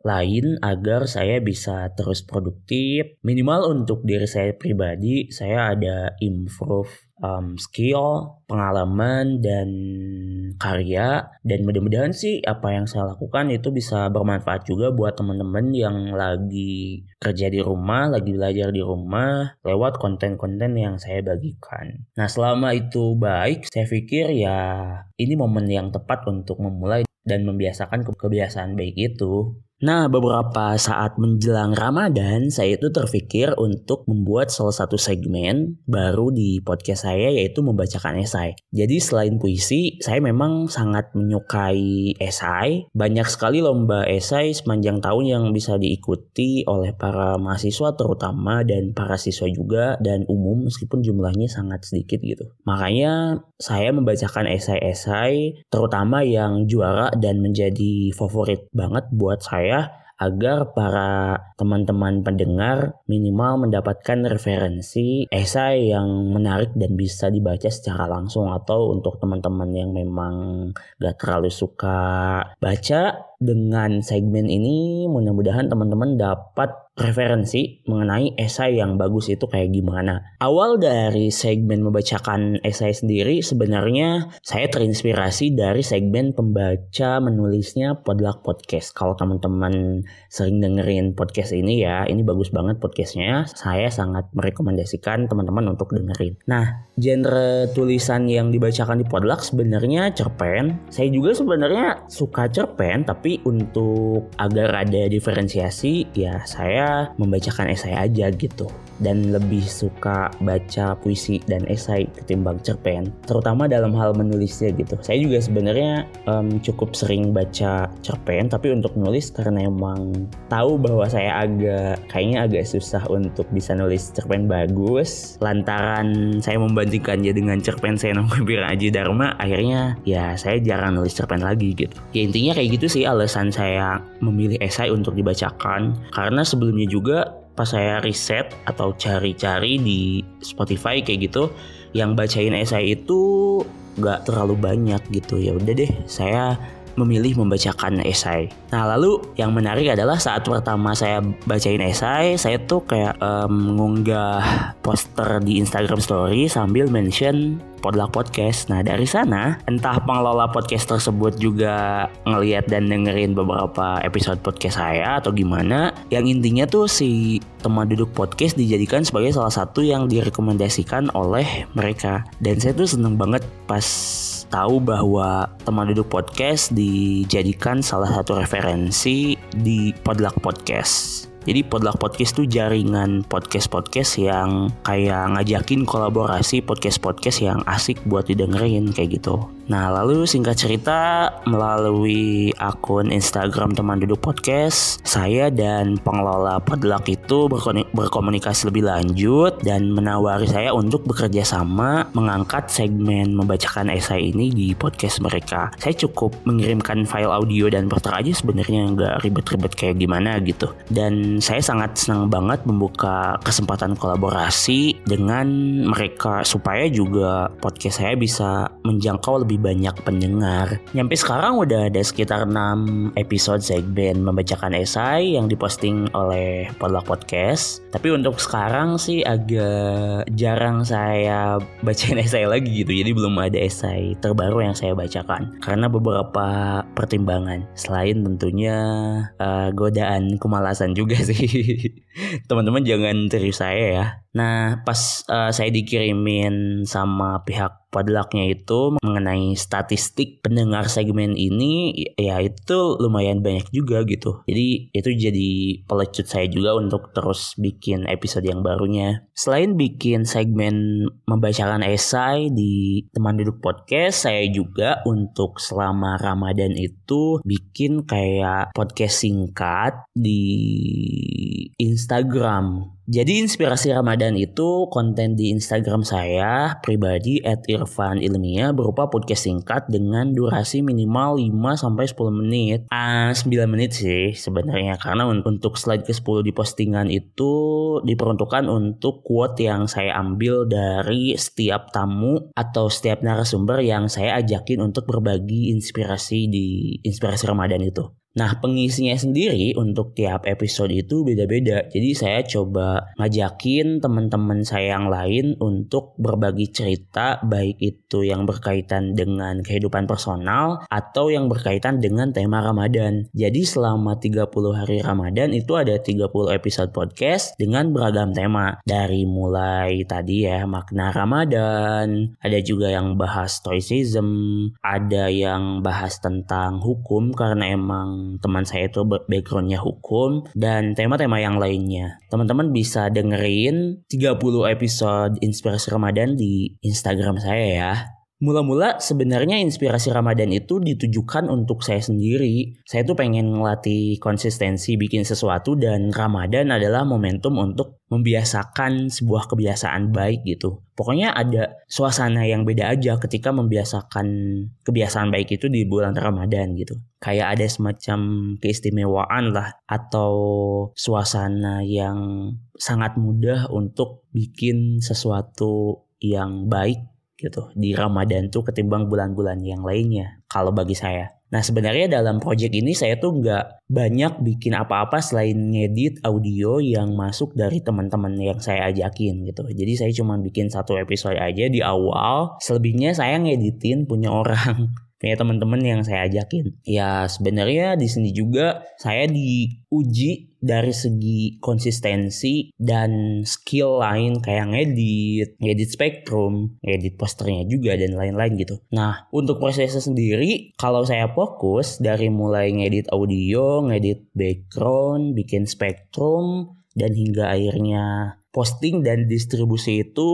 lain 0.05 0.45
agar 0.61 1.09
saya 1.09 1.41
bisa 1.41 1.89
terus 1.97 2.21
produktif. 2.21 3.17
Minimal 3.25 3.81
untuk 3.81 4.05
diri 4.05 4.29
saya 4.29 4.53
pribadi, 4.53 5.33
saya 5.33 5.73
ada 5.73 6.13
improve 6.21 6.93
um, 7.23 7.57
skill, 7.57 8.43
pengalaman, 8.45 9.41
dan 9.41 9.69
karya. 10.57 11.27
Dan 11.43 11.67
mudah-mudahan 11.67 12.15
sih 12.15 12.39
apa 12.43 12.73
yang 12.73 12.85
saya 12.89 13.13
lakukan 13.13 13.51
itu 13.51 13.69
bisa 13.69 14.07
bermanfaat 14.09 14.67
juga 14.67 14.89
buat 14.93 15.17
teman-teman 15.17 15.73
yang 15.75 15.97
lagi 16.15 17.03
kerja 17.19 17.47
di 17.51 17.59
rumah, 17.59 18.11
lagi 18.11 18.31
belajar 18.31 18.69
di 18.71 18.81
rumah, 18.81 19.59
lewat 19.63 19.99
konten-konten 19.99 20.75
yang 20.75 20.95
saya 20.99 21.23
bagikan. 21.23 22.07
Nah 22.15 22.27
selama 22.27 22.75
itu 22.75 23.15
baik, 23.15 23.67
saya 23.67 23.87
pikir 23.87 24.33
ya 24.33 24.59
ini 25.19 25.33
momen 25.35 25.67
yang 25.69 25.91
tepat 25.91 26.27
untuk 26.27 26.59
memulai 26.59 27.03
dan 27.23 27.47
membiasakan 27.47 28.03
kebiasaan 28.03 28.75
baik 28.75 28.95
itu. 28.99 29.55
Nah, 29.83 30.07
beberapa 30.07 30.79
saat 30.79 31.19
menjelang 31.19 31.75
Ramadan, 31.75 32.47
saya 32.47 32.79
itu 32.79 32.87
terpikir 32.87 33.51
untuk 33.59 34.07
membuat 34.07 34.47
salah 34.47 34.71
satu 34.71 34.95
segmen 34.95 35.75
baru 35.83 36.31
di 36.31 36.63
podcast 36.63 37.03
saya 37.03 37.27
yaitu 37.27 37.59
membacakan 37.59 38.23
esai. 38.23 38.55
Jadi 38.71 39.03
selain 39.03 39.35
puisi, 39.35 39.99
saya 39.99 40.23
memang 40.23 40.71
sangat 40.71 41.11
menyukai 41.11 42.15
esai. 42.15 42.87
Banyak 42.95 43.27
sekali 43.27 43.59
lomba 43.59 44.07
esai 44.07 44.55
sepanjang 44.55 45.03
tahun 45.03 45.25
yang 45.27 45.43
bisa 45.51 45.75
diikuti 45.75 46.63
oleh 46.63 46.95
para 46.95 47.35
mahasiswa 47.35 47.91
terutama 47.99 48.63
dan 48.63 48.95
para 48.95 49.19
siswa 49.19 49.51
juga 49.51 49.99
dan 49.99 50.23
umum 50.31 50.63
meskipun 50.63 51.03
jumlahnya 51.03 51.51
sangat 51.51 51.83
sedikit 51.83 52.23
gitu. 52.23 52.47
Makanya 52.63 53.43
saya 53.59 53.91
membacakan 53.91 54.47
esai-esai 54.47 55.67
terutama 55.67 56.23
yang 56.23 56.71
juara 56.71 57.11
dan 57.19 57.43
menjadi 57.43 58.15
favorit 58.15 58.63
banget 58.71 59.11
buat 59.11 59.43
saya 59.43 59.72
agar 60.23 60.71
para 60.71 61.09
teman-teman 61.57 62.21
pendengar 62.23 62.95
minimal 63.09 63.67
mendapatkan 63.67 64.29
referensi 64.29 65.25
esai 65.27 65.91
yang 65.91 66.31
menarik 66.31 66.71
dan 66.77 66.95
bisa 66.95 67.27
dibaca 67.27 67.67
secara 67.67 68.07
langsung 68.07 68.47
atau 68.53 68.93
untuk 68.93 69.19
teman-teman 69.19 69.69
yang 69.73 69.91
memang 69.91 70.69
gak 71.01 71.17
terlalu 71.19 71.49
suka 71.51 71.99
baca 72.61 73.32
dengan 73.43 73.99
segmen 73.99 74.47
ini 74.47 75.05
mudah-mudahan 75.11 75.67
teman-teman 75.67 76.15
dapat 76.15 76.83
referensi 76.93 77.81
mengenai 77.89 78.37
esai 78.37 78.77
yang 78.77 79.01
bagus 79.01 79.33
itu 79.33 79.49
kayak 79.49 79.73
gimana. 79.73 80.37
Awal 80.37 80.77
dari 80.77 81.33
segmen 81.33 81.81
membacakan 81.81 82.61
esai 82.61 82.93
sendiri 82.93 83.41
sebenarnya 83.41 84.29
saya 84.45 84.69
terinspirasi 84.69 85.57
dari 85.57 85.81
segmen 85.81 86.37
pembaca 86.37 87.17
menulisnya 87.17 88.05
Podluck 88.05 88.45
Podcast. 88.45 88.93
Kalau 88.93 89.17
teman-teman 89.17 90.05
sering 90.29 90.61
dengerin 90.61 91.17
podcast 91.17 91.57
ini 91.57 91.81
ya, 91.81 92.05
ini 92.05 92.21
bagus 92.21 92.53
banget 92.53 92.77
podcastnya. 92.77 93.49
Saya 93.49 93.89
sangat 93.89 94.29
merekomendasikan 94.37 95.25
teman-teman 95.25 95.73
untuk 95.73 95.97
dengerin. 95.97 96.37
Nah, 96.45 96.93
genre 96.93 97.73
tulisan 97.73 98.29
yang 98.29 98.53
dibacakan 98.53 99.01
di 99.01 99.05
Podluck 99.09 99.41
sebenarnya 99.41 100.13
cerpen. 100.13 100.77
Saya 100.93 101.09
juga 101.09 101.33
sebenarnya 101.33 102.05
suka 102.05 102.45
cerpen, 102.53 103.01
tapi 103.09 103.32
untuk 103.41 104.29
agar 104.37 104.85
ada 104.85 105.09
diferensiasi 105.09 106.13
ya 106.13 106.45
saya 106.45 107.13
membacakan 107.17 107.73
esai 107.73 107.97
aja 107.97 108.29
gitu 108.29 108.69
dan 108.99 109.31
lebih 109.31 109.63
suka 109.63 110.27
baca 110.43 110.97
puisi 110.99 111.39
dan 111.47 111.63
esai 111.71 112.09
ketimbang 112.11 112.59
cerpen 112.59 113.07
terutama 113.23 113.65
dalam 113.71 113.95
hal 113.95 114.11
menulisnya 114.11 114.75
gitu. 114.75 114.99
Saya 114.99 115.23
juga 115.23 115.39
sebenarnya 115.39 116.03
um, 116.27 116.59
cukup 116.59 116.91
sering 116.91 117.31
baca 117.31 117.87
cerpen 118.03 118.51
tapi 118.51 118.75
untuk 118.75 118.93
nulis 118.99 119.31
karena 119.31 119.65
emang 119.71 120.27
tahu 120.51 120.75
bahwa 120.75 121.07
saya 121.07 121.47
agak 121.47 122.03
kayaknya 122.11 122.43
agak 122.43 122.65
susah 122.67 123.07
untuk 123.07 123.47
bisa 123.55 123.71
nulis 123.71 124.11
cerpen 124.11 124.51
bagus. 124.51 125.39
Lantaran 125.39 126.37
saya 126.43 126.59
membandingkannya 126.59 127.31
dengan 127.31 127.63
cerpen 127.63 127.95
saya 127.95 128.19
namanya 128.19 128.43
Bira 128.43 128.65
Aji 128.67 128.91
Dharma 128.91 129.39
akhirnya 129.39 129.95
ya 130.03 130.35
saya 130.35 130.59
jarang 130.59 130.99
nulis 130.99 131.15
cerpen 131.15 131.39
lagi 131.39 131.71
gitu. 131.71 131.95
Ya 132.11 132.27
intinya 132.27 132.51
kayak 132.59 132.81
gitu 132.81 132.85
sih 132.99 133.03
alasan 133.07 133.53
saya 133.53 134.03
memilih 134.19 134.59
esai 134.59 134.91
untuk 134.91 135.15
dibacakan. 135.15 135.95
Karena 136.11 136.43
sebelum 136.43 136.73
sebelumnya 136.73 136.87
juga 136.89 137.17
pas 137.53 137.69
saya 137.69 138.01
riset 138.01 138.49
atau 138.65 138.97
cari-cari 138.97 139.77
di 139.77 140.25
Spotify 140.41 141.05
kayak 141.05 141.29
gitu 141.29 141.53
yang 141.93 142.17
bacain 142.17 142.53
esai 142.57 142.97
itu 142.97 143.61
gak 144.01 144.25
terlalu 144.25 144.57
banyak 144.57 145.01
gitu. 145.13 145.37
Ya 145.37 145.53
udah 145.53 145.73
deh 145.77 145.91
saya 146.09 146.57
memilih 146.95 147.39
membacakan 147.41 148.01
esai. 148.05 148.49
Nah 148.69 148.85
lalu 148.95 149.21
yang 149.39 149.53
menarik 149.53 149.89
adalah 149.89 150.17
saat 150.17 150.45
pertama 150.45 150.93
saya 150.93 151.19
bacain 151.45 151.81
esai, 151.81 152.35
saya 152.37 152.57
tuh 152.63 152.85
kayak 152.85 153.17
um, 153.21 154.03
poster 154.85 155.39
di 155.41 155.61
Instagram 155.61 155.99
Story 155.99 156.45
sambil 156.51 156.89
mention 156.89 157.61
Podluck 157.83 158.15
Podcast. 158.15 158.71
Nah 158.71 158.79
dari 158.79 159.03
sana 159.03 159.59
entah 159.67 159.99
pengelola 159.99 160.47
podcast 160.47 160.87
tersebut 160.87 161.35
juga 161.35 162.07
ngeliat 162.23 162.71
dan 162.71 162.87
dengerin 162.87 163.35
beberapa 163.35 163.99
episode 164.07 164.39
podcast 164.39 164.79
saya 164.79 165.19
atau 165.19 165.35
gimana. 165.35 165.91
Yang 166.07 166.39
intinya 166.39 166.63
tuh 166.63 166.87
si 166.87 167.43
teman 167.59 167.91
duduk 167.91 168.15
podcast 168.15 168.55
dijadikan 168.55 169.03
sebagai 169.03 169.35
salah 169.35 169.51
satu 169.51 169.83
yang 169.83 170.07
direkomendasikan 170.07 171.11
oleh 171.11 171.67
mereka. 171.75 172.23
Dan 172.39 172.63
saya 172.63 172.71
tuh 172.71 172.87
seneng 172.87 173.19
banget 173.19 173.43
pas 173.67 173.83
tahu 174.53 174.77
bahwa 174.77 175.49
teman 175.65 175.89
duduk 175.89 176.13
podcast 176.13 176.69
dijadikan 176.77 177.81
salah 177.81 178.13
satu 178.13 178.37
referensi 178.37 179.33
di 179.49 179.89
Podluck 180.05 180.37
Podcast. 180.45 181.32
Jadi 181.43 181.61
Podluck 181.67 181.99
Podcast 181.99 182.39
itu 182.39 182.43
jaringan 182.47 183.27
podcast-podcast 183.27 184.11
yang 184.19 184.71
kayak 184.87 185.35
ngajakin 185.35 185.83
kolaborasi 185.83 186.63
podcast-podcast 186.63 187.43
yang 187.43 187.59
asik 187.67 187.99
buat 188.07 188.27
didengerin 188.27 188.95
kayak 188.95 189.19
gitu. 189.19 189.43
Nah 189.63 189.87
lalu 189.95 190.27
singkat 190.27 190.59
cerita 190.59 191.31
melalui 191.47 192.51
akun 192.59 193.07
Instagram 193.15 193.71
teman 193.71 194.03
duduk 194.03 194.19
podcast 194.19 194.99
saya 195.07 195.47
dan 195.47 195.95
pengelola 196.03 196.59
Podluck 196.59 197.07
itu 197.07 197.47
berkomunikasi 197.95 198.67
lebih 198.67 198.83
lanjut 198.83 199.55
dan 199.63 199.87
menawari 199.95 200.51
saya 200.51 200.75
untuk 200.75 201.07
bekerja 201.07 201.47
sama 201.47 202.11
mengangkat 202.11 202.67
segmen 202.67 203.31
membacakan 203.31 203.87
esai 203.87 204.35
ini 204.35 204.51
di 204.51 204.67
podcast 204.75 205.23
mereka. 205.23 205.71
Saya 205.79 205.95
cukup 205.95 206.35
mengirimkan 206.43 207.07
file 207.07 207.31
audio 207.31 207.71
dan 207.71 207.87
poster 207.87 208.11
aja 208.11 208.35
sebenarnya 208.35 208.81
nggak 208.91 209.15
ribet-ribet 209.23 209.71
kayak 209.79 209.95
gimana 209.95 210.43
gitu. 210.43 210.75
Dan 210.91 211.32
saya 211.39 211.63
sangat 211.63 211.97
senang 211.97 212.29
banget 212.29 212.61
membuka 212.67 213.39
kesempatan 213.41 213.97
kolaborasi 213.97 214.99
dengan 215.07 215.47
mereka 215.89 216.45
supaya 216.45 216.85
juga 216.91 217.49
podcast 217.61 218.03
saya 218.03 218.13
bisa 218.19 218.69
menjangkau 218.85 219.47
lebih 219.47 219.57
banyak 219.63 219.95
pendengar. 220.05 220.77
Nyampe 220.91 221.15
sekarang 221.17 221.57
udah 221.63 221.89
ada 221.89 222.01
sekitar 222.03 222.45
6 222.45 223.15
episode 223.17 223.63
segmen 223.63 224.21
membacakan 224.21 224.75
esai 224.77 225.39
yang 225.39 225.49
diposting 225.49 226.11
oleh 226.11 226.69
Podlak 226.77 227.07
Podcast. 227.07 227.81
Tapi 227.89 228.11
untuk 228.11 228.37
sekarang 228.37 228.99
sih 228.99 229.23
agak 229.23 230.27
jarang 230.35 230.83
saya 230.83 231.57
bacain 231.85 232.19
esai 232.19 232.45
lagi 232.45 232.83
gitu. 232.83 232.91
Jadi 232.91 233.15
belum 233.15 233.39
ada 233.39 233.57
esai 233.57 234.13
terbaru 234.19 234.61
yang 234.61 234.75
saya 234.75 234.91
bacakan 234.93 235.57
karena 235.63 235.87
beberapa 235.87 236.81
pertimbangan 236.93 237.65
selain 237.73 238.21
tentunya 238.21 238.77
uh, 239.39 239.71
godaan 239.71 240.35
kemalasan 240.37 240.91
juga 240.91 241.22
sih. 241.23 241.47
Teman-teman 242.47 242.83
jangan 242.83 243.27
terus 243.31 243.59
saya 243.59 243.85
ya. 243.91 244.05
Nah, 244.33 244.81
pas 244.81 245.21
uh, 245.29 245.53
saya 245.53 245.69
dikirimin 245.69 246.85
sama 246.89 247.45
pihak 247.45 247.83
Podlaknya 247.93 248.49
itu 248.49 248.97
mengenai 249.05 249.53
statistik 249.53 250.41
pendengar 250.41 250.89
segmen 250.89 251.37
ini 251.37 251.93
ya 252.17 252.41
itu 252.41 252.97
lumayan 252.97 253.45
banyak 253.45 253.69
juga 253.69 254.01
gitu. 254.09 254.41
Jadi 254.49 254.89
itu 254.89 255.09
jadi 255.13 255.51
pelecut 255.85 256.25
saya 256.25 256.49
juga 256.49 256.73
untuk 256.73 257.13
terus 257.13 257.53
bikin 257.61 258.09
episode 258.09 258.49
yang 258.49 258.65
barunya. 258.65 259.29
Selain 259.37 259.77
bikin 259.77 260.25
segmen 260.25 261.05
membacakan 261.29 261.85
esai 261.85 262.49
di 262.49 263.05
teman 263.13 263.37
duduk 263.37 263.61
podcast, 263.61 264.25
saya 264.25 264.49
juga 264.49 265.05
untuk 265.05 265.61
selama 265.61 266.17
Ramadan 266.17 266.73
itu 266.73 267.45
bikin 267.45 268.09
kayak 268.09 268.73
podcast 268.73 269.21
singkat 269.21 270.01
di 270.17 270.41
Instagram 271.77 272.92
jadi 273.03 273.43
inspirasi 273.43 273.91
Ramadan 273.91 274.39
itu 274.39 274.87
konten 274.87 275.35
di 275.35 275.51
Instagram 275.51 276.07
saya 276.07 276.79
pribadi 276.79 277.43
at 277.43 277.67
Irfan 277.67 278.23
Ilmiah 278.23 278.71
berupa 278.71 279.11
podcast 279.11 279.43
singkat 279.43 279.91
dengan 279.91 280.31
durasi 280.31 280.79
minimal 280.79 281.35
5 281.35 281.83
sampai 281.83 282.07
10 282.07 282.31
menit. 282.31 282.79
Ah, 282.95 283.35
9 283.35 283.67
menit 283.67 283.91
sih 283.91 284.31
sebenarnya 284.31 284.95
karena 284.95 285.27
untuk 285.27 285.75
slide 285.75 286.07
ke-10 286.07 286.47
di 286.47 286.51
postingan 286.55 287.11
itu 287.11 287.51
diperuntukkan 288.07 288.71
untuk 288.71 289.19
quote 289.27 289.59
yang 289.59 289.91
saya 289.91 290.15
ambil 290.23 290.63
dari 290.63 291.35
setiap 291.35 291.91
tamu 291.91 292.55
atau 292.55 292.87
setiap 292.87 293.19
narasumber 293.19 293.83
yang 293.83 294.07
saya 294.07 294.39
ajakin 294.39 294.79
untuk 294.79 295.11
berbagi 295.11 295.75
inspirasi 295.75 296.47
di 296.47 296.67
inspirasi 297.03 297.51
Ramadan 297.51 297.83
itu. 297.83 298.22
Nah, 298.33 298.57
pengisinya 298.57 299.13
sendiri 299.13 299.77
untuk 299.77 300.17
tiap 300.17 300.49
episode 300.49 300.89
itu 300.89 301.21
beda-beda. 301.21 301.85
Jadi 301.85 302.09
saya 302.17 302.41
coba 302.41 303.13
ngajakin 303.21 304.01
teman-teman 304.01 304.65
saya 304.65 304.97
yang 304.97 305.05
lain 305.05 305.53
untuk 305.61 306.17
berbagi 306.17 306.73
cerita 306.73 307.37
baik 307.45 307.77
itu 307.77 308.25
yang 308.25 308.49
berkaitan 308.49 309.13
dengan 309.13 309.61
kehidupan 309.61 310.09
personal 310.09 310.81
atau 310.89 311.29
yang 311.29 311.45
berkaitan 311.45 312.01
dengan 312.01 312.33
tema 312.33 312.65
Ramadan. 312.65 313.29
Jadi 313.37 313.61
selama 313.69 314.17
30 314.17 314.49
hari 314.73 315.05
Ramadan 315.05 315.53
itu 315.53 315.77
ada 315.77 315.93
30 316.01 316.25
episode 316.57 316.89
podcast 316.89 317.53
dengan 317.61 317.93
beragam 317.93 318.33
tema. 318.33 318.81
Dari 318.81 319.29
mulai 319.29 320.09
tadi 320.09 320.49
ya 320.49 320.65
makna 320.65 321.13
Ramadan, 321.13 322.33
ada 322.41 322.59
juga 322.65 322.89
yang 322.89 323.13
bahas 323.13 323.61
stoicism, 323.61 324.25
ada 324.81 325.29
yang 325.29 325.85
bahas 325.85 326.17
tentang 326.17 326.81
hukum 326.81 327.29
karena 327.37 327.69
emang 327.77 328.22
teman 328.39 328.63
saya 328.63 328.87
itu 328.89 329.03
backgroundnya 329.05 329.79
hukum 329.79 330.47
dan 330.55 330.95
tema-tema 330.95 331.39
yang 331.39 331.59
lainnya. 331.59 332.19
Teman-teman 332.31 332.71
bisa 332.71 333.11
dengerin 333.11 334.05
30 334.07 334.39
episode 334.69 335.33
Inspirasi 335.43 335.87
Ramadan 335.91 336.35
di 336.39 336.75
Instagram 336.83 337.37
saya 337.39 337.65
ya. 337.67 337.93
Mula-mula 338.43 338.99
sebenarnya 338.99 339.55
inspirasi 339.63 340.11
Ramadan 340.11 340.51
itu 340.51 340.83
ditujukan 340.83 341.47
untuk 341.47 341.79
saya 341.79 342.03
sendiri. 342.03 342.75
Saya 342.83 343.07
tuh 343.07 343.15
pengen 343.15 343.55
ngelatih 343.55 344.19
konsistensi 344.19 344.99
bikin 344.99 345.23
sesuatu 345.23 345.79
dan 345.79 346.11
Ramadan 346.11 346.75
adalah 346.75 347.07
momentum 347.07 347.55
untuk 347.55 348.03
membiasakan 348.11 349.07
sebuah 349.07 349.47
kebiasaan 349.47 350.11
baik 350.11 350.43
gitu. 350.43 350.83
Pokoknya 350.91 351.31
ada 351.31 351.79
suasana 351.87 352.43
yang 352.43 352.67
beda 352.67 352.91
aja 352.91 353.15
ketika 353.15 353.55
membiasakan 353.55 354.27
kebiasaan 354.83 355.31
baik 355.31 355.55
itu 355.55 355.71
di 355.71 355.87
bulan 355.87 356.11
Ramadan 356.11 356.75
gitu. 356.75 356.99
Kayak 357.23 357.55
ada 357.55 357.65
semacam 357.71 358.19
keistimewaan 358.59 359.55
lah 359.55 359.71
atau 359.87 360.35
suasana 360.99 361.79
yang 361.87 362.51
sangat 362.75 363.15
mudah 363.15 363.71
untuk 363.71 364.27
bikin 364.35 364.99
sesuatu 364.99 366.03
yang 366.19 366.67
baik 366.67 367.12
gitu 367.37 367.73
di 367.73 367.97
Ramadan 367.97 368.53
tuh 368.53 368.61
ketimbang 368.65 369.09
bulan-bulan 369.09 369.59
yang 369.65 369.81
lainnya 369.81 370.43
kalau 370.45 370.69
bagi 370.69 370.93
saya. 370.93 371.33
Nah 371.53 371.61
sebenarnya 371.61 372.09
dalam 372.09 372.41
project 372.41 372.73
ini 372.73 372.97
saya 372.97 373.21
tuh 373.21 373.37
nggak 373.37 373.85
banyak 373.85 374.41
bikin 374.41 374.73
apa-apa 374.73 375.21
selain 375.21 375.53
ngedit 375.53 376.25
audio 376.25 376.81
yang 376.81 377.13
masuk 377.13 377.53
dari 377.53 377.77
teman-teman 377.77 378.33
yang 378.41 378.57
saya 378.57 378.89
ajakin 378.89 379.45
gitu. 379.45 379.61
Jadi 379.69 379.93
saya 379.93 380.11
cuma 380.17 380.41
bikin 380.41 380.73
satu 380.73 380.97
episode 380.97 381.37
aja 381.37 381.69
di 381.69 381.77
awal. 381.85 382.57
Selebihnya 382.57 383.13
saya 383.13 383.37
ngeditin 383.37 384.09
punya 384.09 384.33
orang 384.33 384.89
punya 385.23 385.39
teman-teman 385.39 385.79
yang 385.79 386.01
saya 386.03 386.27
ajakin. 386.27 386.75
Ya 386.83 387.23
sebenarnya 387.31 387.95
di 387.95 388.11
sini 388.11 388.35
juga 388.35 388.83
saya 388.99 389.23
diuji 389.31 390.51
dari 390.59 390.91
segi 390.91 391.63
konsistensi 391.63 392.75
dan 392.75 393.43
skill 393.47 394.03
lain 394.03 394.43
kayak 394.43 394.75
ngedit, 394.75 395.55
ngedit 395.63 395.89
spektrum, 395.95 396.75
ngedit 396.83 397.15
posternya 397.15 397.63
juga 397.71 397.95
dan 397.95 398.19
lain-lain 398.19 398.59
gitu. 398.59 398.83
Nah 398.91 399.31
untuk 399.31 399.63
prosesnya 399.63 400.03
sendiri 400.03 400.75
kalau 400.75 401.07
saya 401.07 401.31
fokus 401.31 402.03
dari 402.03 402.27
mulai 402.27 402.75
ngedit 402.75 403.07
audio, 403.15 403.79
ngedit 403.87 404.27
background, 404.35 405.39
bikin 405.39 405.63
spektrum 405.63 406.75
dan 406.99 407.15
hingga 407.15 407.47
akhirnya 407.47 408.37
posting 408.53 409.01
dan 409.01 409.25
distribusi 409.25 410.05
itu 410.05 410.29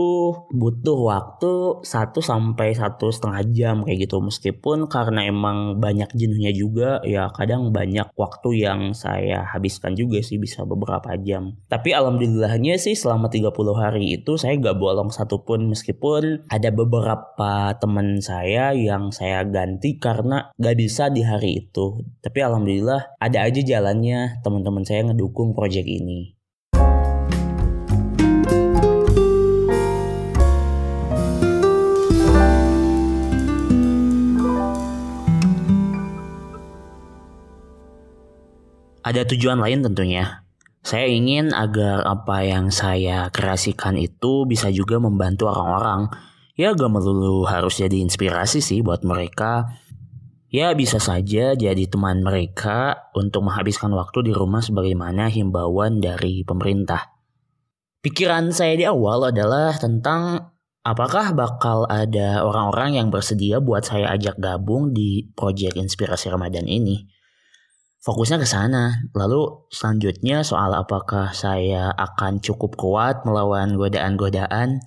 butuh 0.52 0.98
waktu 1.08 1.80
1 1.80 2.20
sampai 2.20 2.76
satu 2.76 3.08
setengah 3.08 3.42
jam 3.56 3.76
kayak 3.82 4.06
gitu. 4.06 4.20
Meskipun 4.20 4.92
karena 4.92 5.24
emang 5.24 5.80
banyak 5.80 6.12
jenuhnya 6.12 6.52
juga 6.52 7.00
ya 7.02 7.32
kadang 7.32 7.72
banyak 7.72 8.12
waktu 8.14 8.60
yang 8.60 8.92
saya 8.92 9.48
habiskan 9.48 9.96
juga 9.96 10.20
sih 10.20 10.36
bisa 10.36 10.68
beberapa 10.68 11.16
jam. 11.24 11.56
Tapi 11.72 11.96
alhamdulillahnya 11.96 12.76
sih 12.76 12.92
selama 12.92 13.32
30 13.32 13.56
hari 13.72 14.20
itu 14.20 14.36
saya 14.36 14.60
gak 14.60 14.76
bolong 14.76 15.08
satupun. 15.08 15.72
Meskipun 15.72 16.44
ada 16.52 16.68
beberapa 16.68 17.72
teman 17.80 18.20
saya 18.20 18.76
yang 18.76 19.08
saya 19.16 19.40
ganti 19.48 19.96
karena 19.96 20.52
gak 20.60 20.76
bisa 20.76 21.08
di 21.08 21.24
hari 21.24 21.64
itu. 21.64 22.04
Tapi 22.20 22.38
alhamdulillah 22.44 23.16
ada 23.16 23.48
aja 23.48 23.64
jalannya. 23.64 24.44
Teman-teman 24.44 24.84
saya 24.84 25.08
ngedukung 25.08 25.56
project 25.56 25.88
ini 25.88 26.39
Ada 39.10 39.26
tujuan 39.26 39.58
lain 39.58 39.82
tentunya. 39.82 40.46
Saya 40.86 41.10
ingin 41.10 41.50
agar 41.50 42.06
apa 42.06 42.46
yang 42.46 42.70
saya 42.70 43.26
kreasikan 43.34 43.98
itu 43.98 44.46
bisa 44.46 44.70
juga 44.70 45.02
membantu 45.02 45.50
orang-orang. 45.50 46.06
Ya 46.54 46.70
gak 46.78 46.94
melulu 46.94 47.42
harus 47.42 47.82
jadi 47.82 48.06
inspirasi 48.06 48.62
sih 48.62 48.86
buat 48.86 49.02
mereka. 49.02 49.66
Ya 50.46 50.70
bisa 50.78 51.02
saja 51.02 51.58
jadi 51.58 51.90
teman 51.90 52.22
mereka 52.22 53.10
untuk 53.10 53.50
menghabiskan 53.50 53.90
waktu 53.98 54.30
di 54.30 54.32
rumah 54.32 54.62
sebagaimana 54.62 55.26
himbauan 55.26 55.98
dari 55.98 56.46
pemerintah. 56.46 57.10
Pikiran 58.06 58.54
saya 58.54 58.78
di 58.78 58.86
awal 58.86 59.34
adalah 59.34 59.74
tentang 59.74 60.54
apakah 60.86 61.34
bakal 61.34 61.82
ada 61.90 62.46
orang-orang 62.46 63.02
yang 63.02 63.10
bersedia 63.10 63.58
buat 63.58 63.82
saya 63.82 64.14
ajak 64.14 64.38
gabung 64.38 64.94
di 64.94 65.26
proyek 65.34 65.74
inspirasi 65.74 66.30
Ramadan 66.30 66.70
ini 66.70 67.18
fokusnya 68.00 68.40
ke 68.40 68.48
sana. 68.48 69.04
Lalu 69.12 69.68
selanjutnya 69.68 70.42
soal 70.42 70.72
apakah 70.76 71.32
saya 71.36 71.92
akan 71.94 72.40
cukup 72.40 72.76
kuat 72.76 73.22
melawan 73.28 73.76
godaan-godaan 73.76 74.80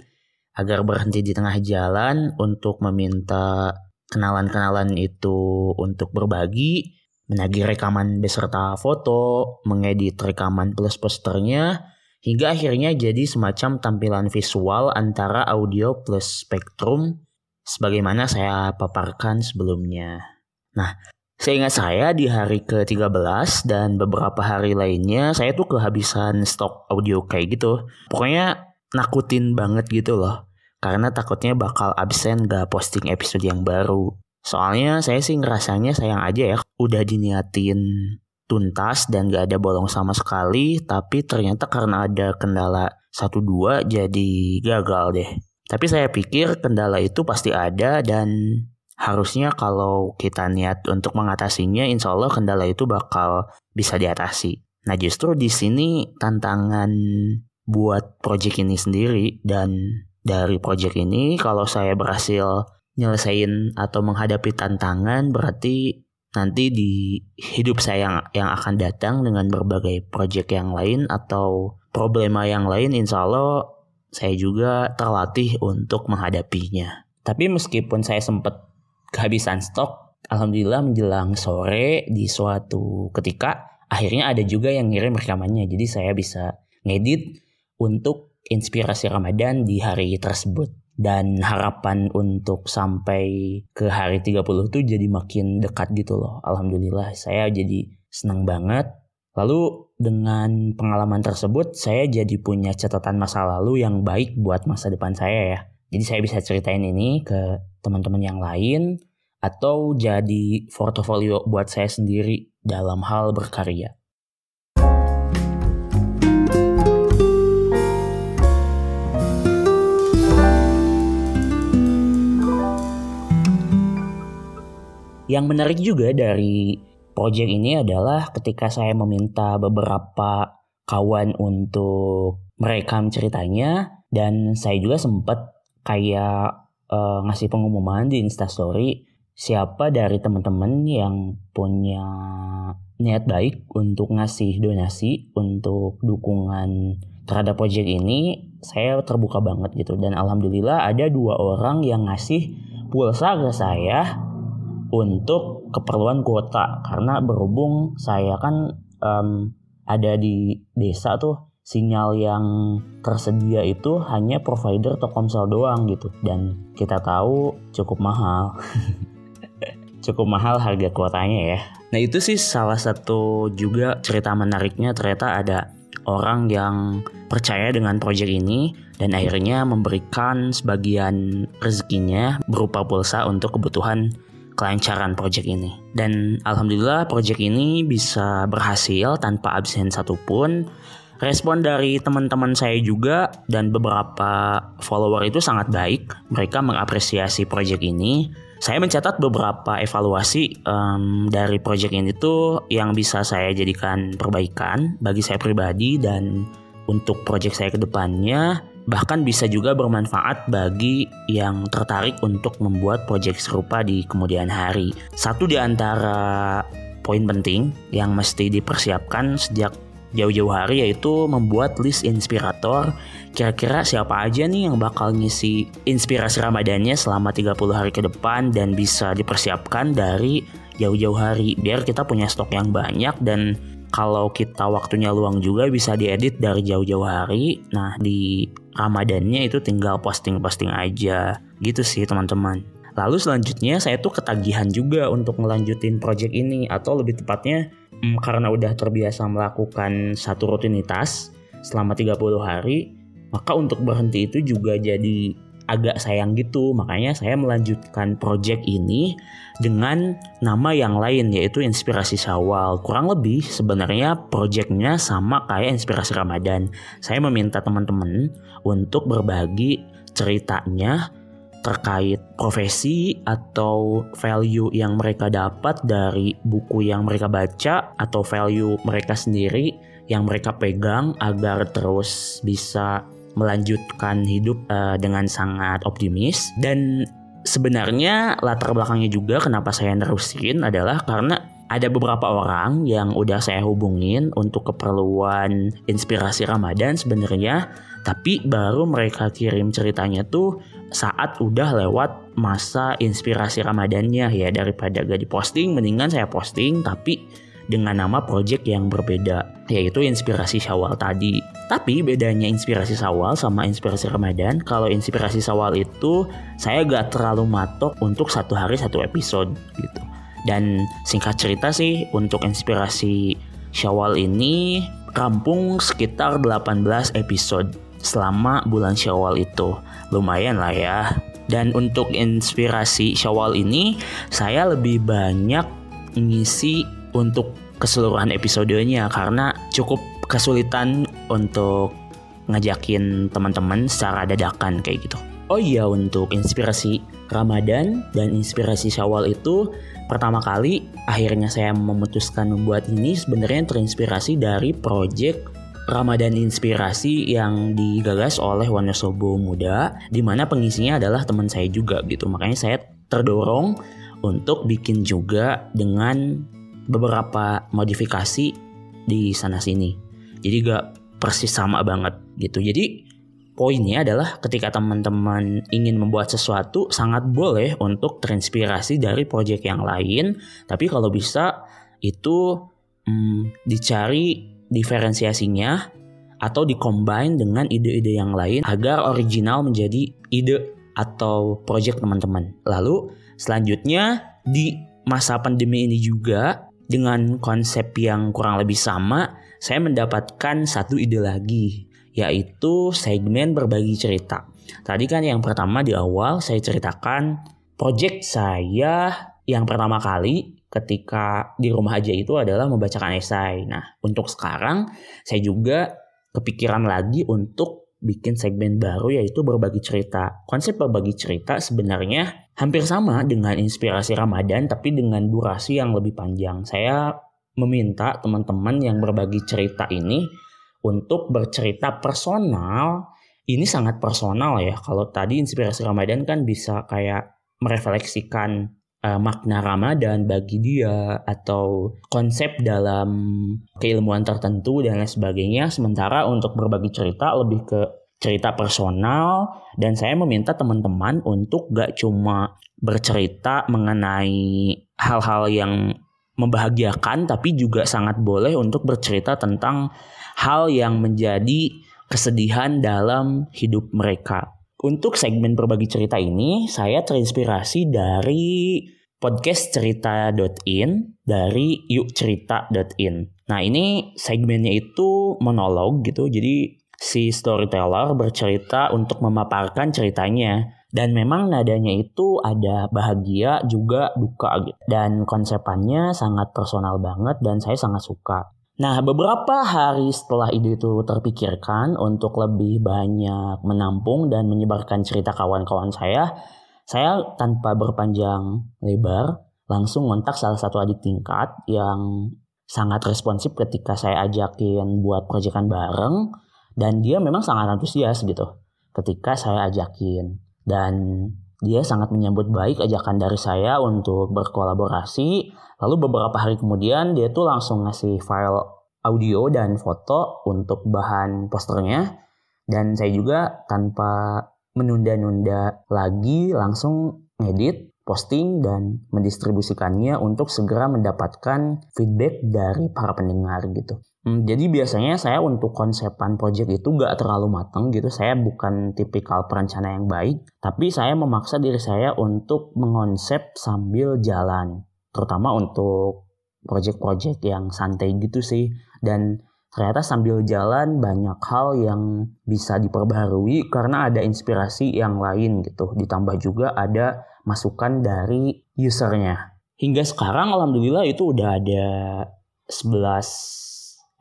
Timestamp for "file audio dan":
518.23-519.75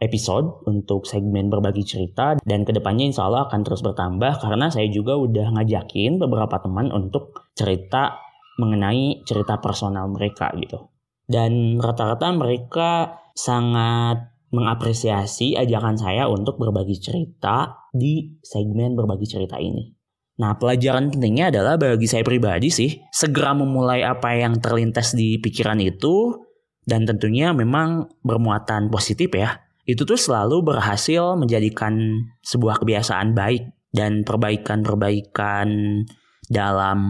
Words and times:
episode 0.03 0.67
untuk 0.67 1.07
segmen 1.07 1.47
berbagi 1.47 1.87
cerita 1.87 2.35
dan 2.43 2.67
ke 2.67 2.75
depannya 2.75 3.15
insya 3.15 3.31
Allah 3.31 3.47
akan 3.47 3.63
terus 3.63 3.87
bertambah 3.87 4.43
karena 4.43 4.67
saya 4.69 4.91
juga 4.91 5.15
udah 5.15 5.55
ngajakin 5.55 6.19
beberapa 6.19 6.59
teman 6.59 6.91
untuk 6.91 7.47
cerita 7.55 8.19
mengenai 8.59 9.23
cerita 9.23 9.63
personal 9.63 10.11
mereka 10.11 10.51
gitu. 10.59 10.91
Dan 11.25 11.79
rata-rata 11.79 12.35
mereka 12.35 13.23
sangat 13.33 14.35
mengapresiasi 14.53 15.57
ajakan 15.57 15.97
saya 15.97 16.29
untuk 16.29 16.61
berbagi 16.61 17.01
cerita 17.01 17.89
di 17.89 18.37
segmen 18.45 18.93
berbagi 18.93 19.25
cerita 19.25 19.57
ini. 19.57 19.97
Nah, 20.43 20.57
pelajaran 20.61 21.09
pentingnya 21.13 21.49
adalah 21.53 21.81
bagi 21.81 22.05
saya 22.05 22.21
pribadi 22.25 22.69
sih, 22.69 23.01
segera 23.13 23.57
memulai 23.57 24.05
apa 24.05 24.37
yang 24.37 24.61
terlintas 24.61 25.17
di 25.17 25.41
pikiran 25.41 25.81
itu 25.81 26.37
dan 26.85 27.09
tentunya 27.09 27.55
memang 27.55 28.11
bermuatan 28.21 28.93
positif 28.93 29.33
ya. 29.33 29.61
Itu 29.83 30.07
tuh 30.07 30.19
selalu 30.19 30.75
berhasil 30.75 31.35
menjadikan 31.35 31.99
sebuah 32.47 32.83
kebiasaan 32.83 33.35
baik 33.35 33.67
dan 33.91 34.23
perbaikan-perbaikan 34.23 35.69
dalam 36.47 37.01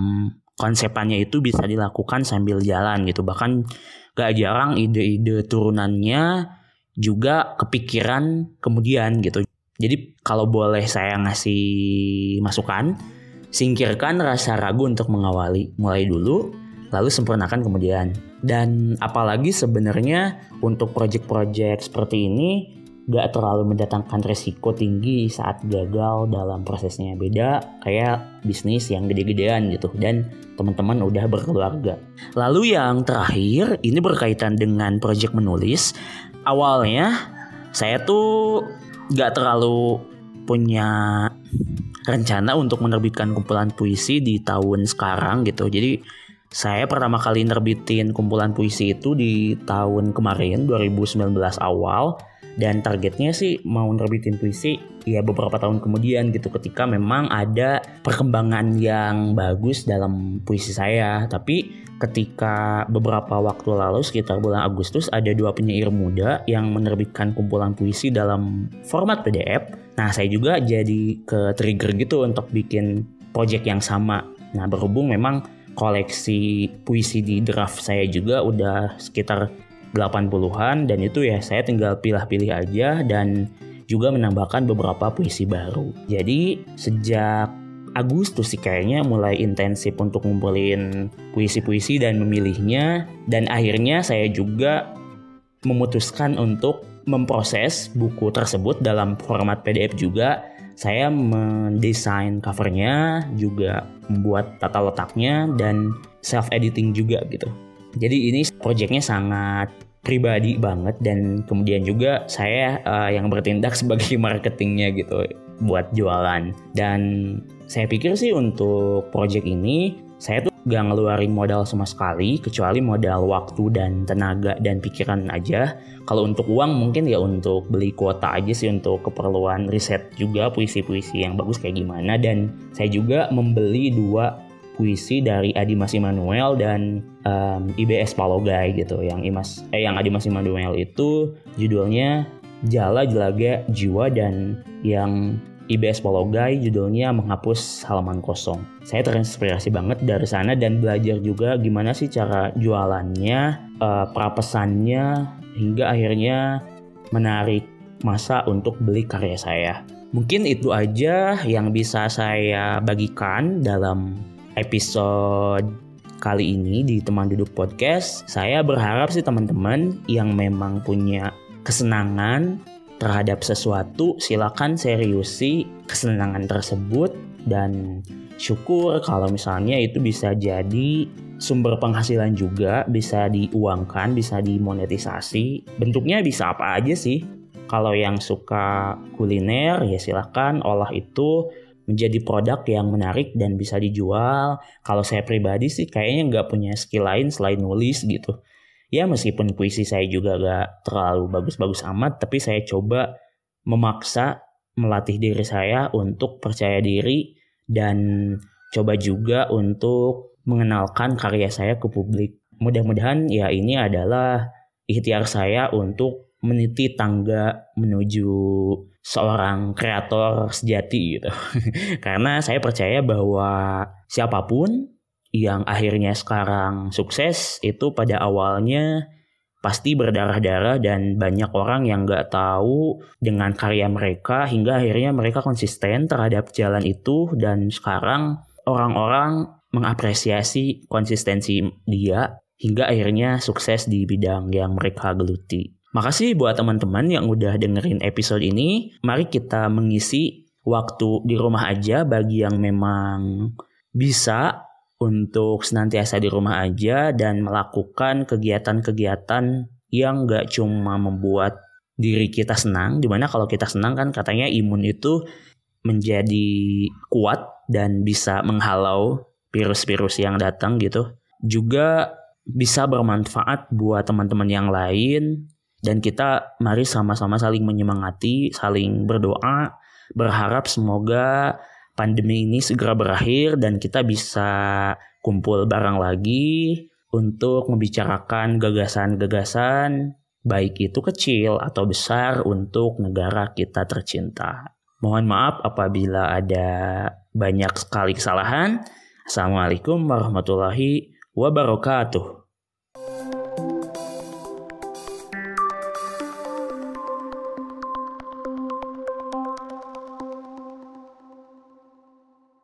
konsepannya 0.56 1.24
itu 1.24 1.44
bisa 1.44 1.64
dilakukan 1.68 2.24
sambil 2.24 2.62
jalan 2.64 3.04
gitu. 3.04 3.20
Bahkan 3.22 3.66
gak 4.16 4.32
jarang 4.36 4.76
ide-ide 4.80 5.44
turunannya 5.44 6.48
juga 6.96 7.56
kepikiran 7.56 8.56
kemudian 8.60 9.20
gitu. 9.24 9.44
Jadi 9.80 10.20
kalau 10.20 10.46
boleh 10.46 10.84
saya 10.84 11.16
ngasih 11.16 11.64
masukan 12.44 12.94
singkirkan 13.52 14.20
rasa 14.20 14.56
ragu 14.56 14.88
untuk 14.88 15.12
mengawali 15.12 15.76
mulai 15.76 16.08
dulu 16.08 16.52
lalu 16.92 17.08
sempurnakan 17.08 17.64
kemudian. 17.64 18.12
Dan 18.44 18.94
apalagi 19.00 19.50
sebenarnya 19.50 20.52
untuk 20.60 20.92
project-project 20.92 21.88
seperti 21.90 22.28
ini 22.28 22.50
gak 23.10 23.34
terlalu 23.34 23.74
mendatangkan 23.74 24.22
resiko 24.22 24.70
tinggi 24.70 25.26
saat 25.26 25.58
gagal 25.66 26.30
dalam 26.30 26.62
prosesnya 26.62 27.18
beda 27.18 27.82
kayak 27.82 28.46
bisnis 28.46 28.94
yang 28.94 29.10
gede-gedean 29.10 29.74
gitu 29.74 29.90
dan 29.98 30.30
teman-teman 30.54 31.02
udah 31.02 31.26
berkeluarga. 31.26 31.98
Lalu 32.38 32.78
yang 32.78 33.02
terakhir 33.02 33.82
ini 33.82 33.98
berkaitan 33.98 34.54
dengan 34.54 35.02
project 35.02 35.34
menulis. 35.34 35.98
Awalnya 36.46 37.18
saya 37.74 37.98
tuh 38.06 38.62
gak 39.10 39.34
terlalu 39.34 39.98
punya 40.46 41.26
rencana 42.06 42.58
untuk 42.58 42.82
menerbitkan 42.82 43.30
kumpulan 43.34 43.70
puisi 43.70 44.18
di 44.18 44.42
tahun 44.42 44.86
sekarang 44.86 45.46
gitu. 45.46 45.70
Jadi 45.70 46.21
saya 46.52 46.84
pertama 46.84 47.16
kali 47.16 47.48
nerbitin 47.48 48.12
kumpulan 48.12 48.52
puisi 48.52 48.92
itu 48.92 49.16
di 49.16 49.56
tahun 49.64 50.12
kemarin 50.12 50.68
2019 50.68 51.32
awal. 51.58 52.20
Dan 52.52 52.84
targetnya 52.84 53.32
sih 53.32 53.64
mau 53.64 53.88
nerbitin 53.88 54.36
puisi 54.36 54.76
ya 55.08 55.24
beberapa 55.24 55.56
tahun 55.56 55.80
kemudian 55.80 56.36
gitu 56.36 56.52
ketika 56.52 56.84
memang 56.84 57.32
ada 57.32 57.80
perkembangan 58.04 58.76
yang 58.76 59.32
bagus 59.32 59.88
dalam 59.88 60.44
puisi 60.44 60.76
saya. 60.76 61.24
Tapi 61.32 61.88
ketika 61.96 62.84
beberapa 62.92 63.40
waktu 63.40 63.72
lalu 63.72 64.04
sekitar 64.04 64.36
bulan 64.44 64.68
Agustus 64.68 65.08
ada 65.08 65.32
dua 65.32 65.56
penyair 65.56 65.88
muda 65.88 66.44
yang 66.44 66.68
menerbitkan 66.76 67.32
kumpulan 67.32 67.72
puisi 67.72 68.12
dalam 68.12 68.68
format 68.84 69.24
PDF 69.24 69.80
nah 69.92 70.08
saya 70.08 70.28
juga 70.28 70.56
jadi 70.56 71.20
ke 71.24 71.52
trigger 71.52 71.92
gitu 72.00 72.24
untuk 72.24 72.48
bikin 72.48 73.04
project 73.32 73.64
yang 73.68 73.80
sama. 73.80 74.24
Nah 74.56 74.64
berhubung 74.68 75.12
memang 75.12 75.44
koleksi 75.74 76.68
puisi 76.84 77.24
di 77.24 77.40
draft 77.40 77.80
saya 77.80 78.04
juga 78.08 78.44
udah 78.44 79.00
sekitar 79.00 79.48
80-an 79.92 80.88
dan 80.88 80.98
itu 81.04 81.24
ya 81.28 81.38
saya 81.44 81.60
tinggal 81.64 82.00
pilih-pilih 82.00 82.50
aja 82.52 83.04
dan 83.04 83.48
juga 83.84 84.08
menambahkan 84.08 84.64
beberapa 84.64 85.12
puisi 85.12 85.44
baru. 85.44 85.92
Jadi 86.08 86.64
sejak 86.80 87.52
Agustus 87.92 88.56
sih 88.56 88.60
kayaknya 88.60 89.04
mulai 89.04 89.36
intensif 89.36 89.92
untuk 90.00 90.24
ngumpulin 90.24 91.12
puisi-puisi 91.36 92.00
dan 92.00 92.16
memilihnya 92.16 93.04
dan 93.28 93.44
akhirnya 93.52 94.00
saya 94.00 94.32
juga 94.32 94.96
memutuskan 95.68 96.40
untuk 96.40 96.88
memproses 97.04 97.92
buku 97.92 98.32
tersebut 98.32 98.80
dalam 98.80 99.18
format 99.20 99.60
PDF 99.66 99.92
juga 99.98 100.40
saya 100.74 101.08
mendesain 101.12 102.40
covernya 102.40 103.26
juga 103.36 103.86
membuat 104.08 104.58
tata 104.58 104.82
letaknya 104.82 105.48
dan 105.56 105.92
self 106.24 106.48
editing 106.52 106.92
juga 106.96 107.22
gitu. 107.28 107.48
Jadi 107.96 108.32
ini 108.32 108.40
projectnya 108.60 109.04
sangat 109.04 109.68
pribadi 110.02 110.58
banget 110.58 110.98
dan 110.98 111.46
kemudian 111.46 111.86
juga 111.86 112.26
saya 112.26 112.82
uh, 112.82 113.10
yang 113.12 113.30
bertindak 113.30 113.76
sebagai 113.80 114.16
marketingnya 114.18 114.92
gitu 114.96 115.28
buat 115.62 115.88
jualan. 115.94 116.50
Dan 116.74 117.00
saya 117.70 117.88
pikir 117.88 118.18
sih 118.18 118.34
untuk 118.34 119.08
project 119.14 119.46
ini 119.46 119.96
saya 120.18 120.44
tuh 120.46 120.51
gak 120.62 120.82
ngeluarin 120.86 121.34
modal 121.34 121.66
sama 121.66 121.82
sekali 121.82 122.38
kecuali 122.38 122.78
modal 122.78 123.26
waktu 123.26 123.74
dan 123.74 124.06
tenaga 124.06 124.54
dan 124.62 124.78
pikiran 124.78 125.26
aja 125.34 125.74
kalau 126.06 126.22
untuk 126.22 126.46
uang 126.46 126.70
mungkin 126.70 127.10
ya 127.10 127.18
untuk 127.18 127.66
beli 127.66 127.90
kuota 127.90 128.30
aja 128.38 128.54
sih 128.54 128.70
untuk 128.70 129.02
keperluan 129.06 129.66
riset 129.66 130.14
juga 130.14 130.50
puisi-puisi 130.54 131.26
yang 131.26 131.34
bagus 131.34 131.58
kayak 131.58 131.82
gimana 131.82 132.14
dan 132.14 132.54
saya 132.70 132.86
juga 132.90 133.26
membeli 133.34 133.90
dua 133.90 134.38
puisi 134.74 135.20
dari 135.20 135.52
Adi 135.52 135.76
Mas 135.76 135.92
Immanuel 135.92 136.56
dan 136.56 137.04
um, 137.28 137.70
IBS 137.76 138.16
Palogai 138.16 138.72
gitu. 138.72 139.04
Yang 139.04 139.20
Imas 139.28 139.48
eh 139.70 139.84
yang 139.84 140.00
Adi 140.00 140.08
Mas 140.08 140.24
Immanuel 140.24 140.74
itu 140.74 141.36
judulnya 141.60 142.24
Jala 142.66 143.04
Jelaga 143.04 143.66
Jiwa 143.70 144.08
dan 144.08 144.62
yang 144.82 145.38
IBS 145.70 146.02
Palogai 146.02 146.58
judulnya 146.58 147.14
menghapus 147.14 147.86
halaman 147.86 148.18
kosong. 148.24 148.62
Saya 148.82 149.06
terinspirasi 149.06 149.70
banget 149.70 150.02
dari 150.02 150.26
sana 150.26 150.58
dan 150.58 150.82
belajar 150.82 151.22
juga 151.22 151.54
gimana 151.60 151.94
sih 151.94 152.10
cara 152.10 152.50
jualannya, 152.58 153.40
uh, 153.78 154.06
prapesannya 154.10 155.28
hingga 155.54 155.92
akhirnya 155.92 156.64
menarik 157.12 157.68
masa 158.02 158.42
untuk 158.50 158.78
beli 158.82 159.06
karya 159.06 159.38
saya. 159.38 159.74
Mungkin 160.12 160.44
itu 160.44 160.74
aja 160.74 161.40
yang 161.46 161.72
bisa 161.72 162.10
saya 162.10 162.82
bagikan 162.82 163.64
dalam 163.64 164.18
episode 164.60 165.64
kali 166.22 166.54
ini 166.54 166.86
di 166.86 167.02
teman 167.02 167.26
duduk 167.26 167.50
podcast 167.58 168.22
saya 168.30 168.62
berharap 168.62 169.10
sih 169.10 169.26
teman-teman 169.26 169.98
yang 170.06 170.30
memang 170.38 170.78
punya 170.86 171.34
kesenangan 171.66 172.62
terhadap 173.02 173.42
sesuatu 173.42 174.14
silakan 174.22 174.78
seriusi 174.78 175.66
kesenangan 175.90 176.46
tersebut 176.46 177.10
dan 177.50 177.98
syukur 178.38 179.02
kalau 179.02 179.26
misalnya 179.26 179.74
itu 179.74 179.98
bisa 179.98 180.38
jadi 180.38 181.10
sumber 181.42 181.82
penghasilan 181.82 182.38
juga 182.38 182.86
bisa 182.86 183.26
diuangkan 183.26 184.14
bisa 184.14 184.38
dimonetisasi 184.38 185.66
bentuknya 185.82 186.22
bisa 186.22 186.54
apa 186.54 186.78
aja 186.78 186.94
sih 186.94 187.26
kalau 187.66 187.90
yang 187.90 188.22
suka 188.22 188.94
kuliner 189.18 189.82
ya 189.82 189.98
silahkan 189.98 190.62
olah 190.62 190.94
itu 190.94 191.50
menjadi 191.90 192.22
produk 192.22 192.62
yang 192.70 192.94
menarik 192.94 193.34
dan 193.34 193.58
bisa 193.58 193.74
dijual. 193.80 194.62
Kalau 194.86 195.02
saya 195.02 195.26
pribadi 195.26 195.66
sih 195.66 195.90
kayaknya 195.90 196.22
nggak 196.30 196.46
punya 196.46 196.72
skill 196.78 197.10
lain 197.10 197.28
selain 197.34 197.58
nulis 197.58 198.06
gitu. 198.06 198.38
Ya 198.92 199.08
meskipun 199.08 199.56
puisi 199.56 199.88
saya 199.88 200.04
juga 200.04 200.36
gak 200.36 200.84
terlalu 200.84 201.32
bagus-bagus 201.32 201.80
amat, 201.88 202.20
tapi 202.20 202.36
saya 202.36 202.60
coba 202.60 203.16
memaksa 203.64 204.44
melatih 204.76 205.16
diri 205.16 205.44
saya 205.44 205.88
untuk 205.96 206.44
percaya 206.44 206.84
diri 206.84 207.32
dan 207.64 207.96
coba 208.72 208.96
juga 209.00 209.48
untuk 209.48 210.36
mengenalkan 210.44 211.16
karya 211.16 211.48
saya 211.48 211.80
ke 211.80 211.88
publik. 211.88 212.36
Mudah-mudahan 212.60 213.32
ya 213.32 213.48
ini 213.48 213.80
adalah 213.80 214.52
ikhtiar 214.84 215.24
saya 215.24 215.72
untuk 215.72 216.36
meniti 216.42 216.92
tangga 216.92 217.72
menuju 217.78 218.28
seorang 219.02 219.72
kreator 219.72 220.50
sejati 220.50 221.18
gitu. 221.18 221.30
Karena 222.04 222.44
saya 222.44 222.58
percaya 222.58 223.00
bahwa 223.00 223.82
siapa 224.10 224.44
pun 224.44 224.91
yang 225.32 225.64
akhirnya 225.64 226.12
sekarang 226.12 226.92
sukses 226.92 227.56
itu 227.64 227.96
pada 227.96 228.20
awalnya 228.20 229.08
pasti 229.64 229.96
berdarah-darah 229.96 230.82
dan 230.82 231.16
banyak 231.16 231.48
orang 231.54 231.88
yang 231.88 232.04
nggak 232.04 232.28
tahu 232.28 233.00
dengan 233.22 233.56
karya 233.56 233.88
mereka 233.88 234.44
hingga 234.44 234.82
akhirnya 234.82 235.14
mereka 235.14 235.40
konsisten 235.40 236.10
terhadap 236.10 236.52
jalan 236.52 236.84
itu 236.84 237.32
dan 237.38 237.72
sekarang 237.72 238.42
orang-orang 238.68 239.48
mengapresiasi 239.72 240.84
konsistensi 240.90 241.64
dia 241.88 242.42
hingga 242.60 242.90
akhirnya 242.90 243.40
sukses 243.40 243.88
di 243.88 244.04
bidang 244.04 244.52
yang 244.52 244.76
mereka 244.76 245.16
geluti. 245.16 245.72
Makasih 245.92 246.36
buat 246.36 246.56
teman-teman 246.56 247.08
yang 247.08 247.24
udah 247.28 247.56
dengerin 247.56 248.00
episode 248.00 248.40
ini. 248.40 248.96
Mari 249.04 249.28
kita 249.28 249.68
mengisi 249.68 250.48
waktu 250.64 251.26
di 251.26 251.36
rumah 251.36 251.68
aja 251.68 252.06
bagi 252.06 252.40
yang 252.44 252.56
memang 252.56 253.50
bisa 253.92 254.71
untuk 255.02 255.66
senantiasa 255.66 256.22
di 256.22 256.30
rumah 256.30 256.62
aja 256.62 257.10
dan 257.10 257.42
melakukan 257.42 258.22
kegiatan-kegiatan 258.24 259.66
yang 259.90 260.24
gak 260.30 260.54
cuma 260.54 260.96
membuat 260.96 261.58
diri 261.98 262.30
kita 262.30 262.54
senang. 262.54 263.02
Di 263.02 263.10
mana 263.10 263.26
kalau 263.26 263.50
kita 263.50 263.66
senang 263.66 263.98
kan 263.98 264.14
katanya 264.14 264.46
imun 264.46 264.86
itu 264.86 265.26
menjadi 265.82 266.88
kuat 267.10 267.42
dan 267.66 268.06
bisa 268.06 268.40
menghalau 268.46 269.26
virus-virus 269.50 270.22
yang 270.22 270.38
datang 270.38 270.78
gitu. 270.78 271.18
Juga 271.42 272.14
bisa 272.42 272.86
bermanfaat 272.86 273.70
buat 273.74 274.06
teman-teman 274.06 274.48
yang 274.50 274.68
lain 274.70 275.46
dan 275.82 275.98
kita 275.98 276.58
mari 276.62 276.86
sama-sama 276.86 277.38
saling 277.38 277.66
menyemangati, 277.66 278.54
saling 278.54 279.06
berdoa, 279.06 279.74
berharap 280.14 280.70
semoga 280.70 281.58
pandemi 281.92 282.48
ini 282.48 282.58
segera 282.64 282.96
berakhir 282.96 283.60
dan 283.60 283.76
kita 283.76 284.02
bisa 284.02 284.50
kumpul 285.22 285.68
bareng 285.68 286.00
lagi 286.00 286.88
untuk 287.12 287.68
membicarakan 287.68 288.56
gagasan-gagasan 288.56 290.16
baik 290.42 290.90
itu 290.90 290.98
kecil 290.98 291.62
atau 291.62 291.86
besar 291.86 292.42
untuk 292.42 292.98
negara 292.98 293.54
kita 293.54 293.86
tercinta. 293.86 294.74
Mohon 295.02 295.24
maaf 295.30 295.56
apabila 295.62 296.34
ada 296.34 296.68
banyak 297.34 297.72
sekali 297.78 298.14
kesalahan. 298.14 298.82
Assalamualaikum 299.26 300.02
warahmatullahi 300.06 301.14
wabarakatuh. 301.34 302.41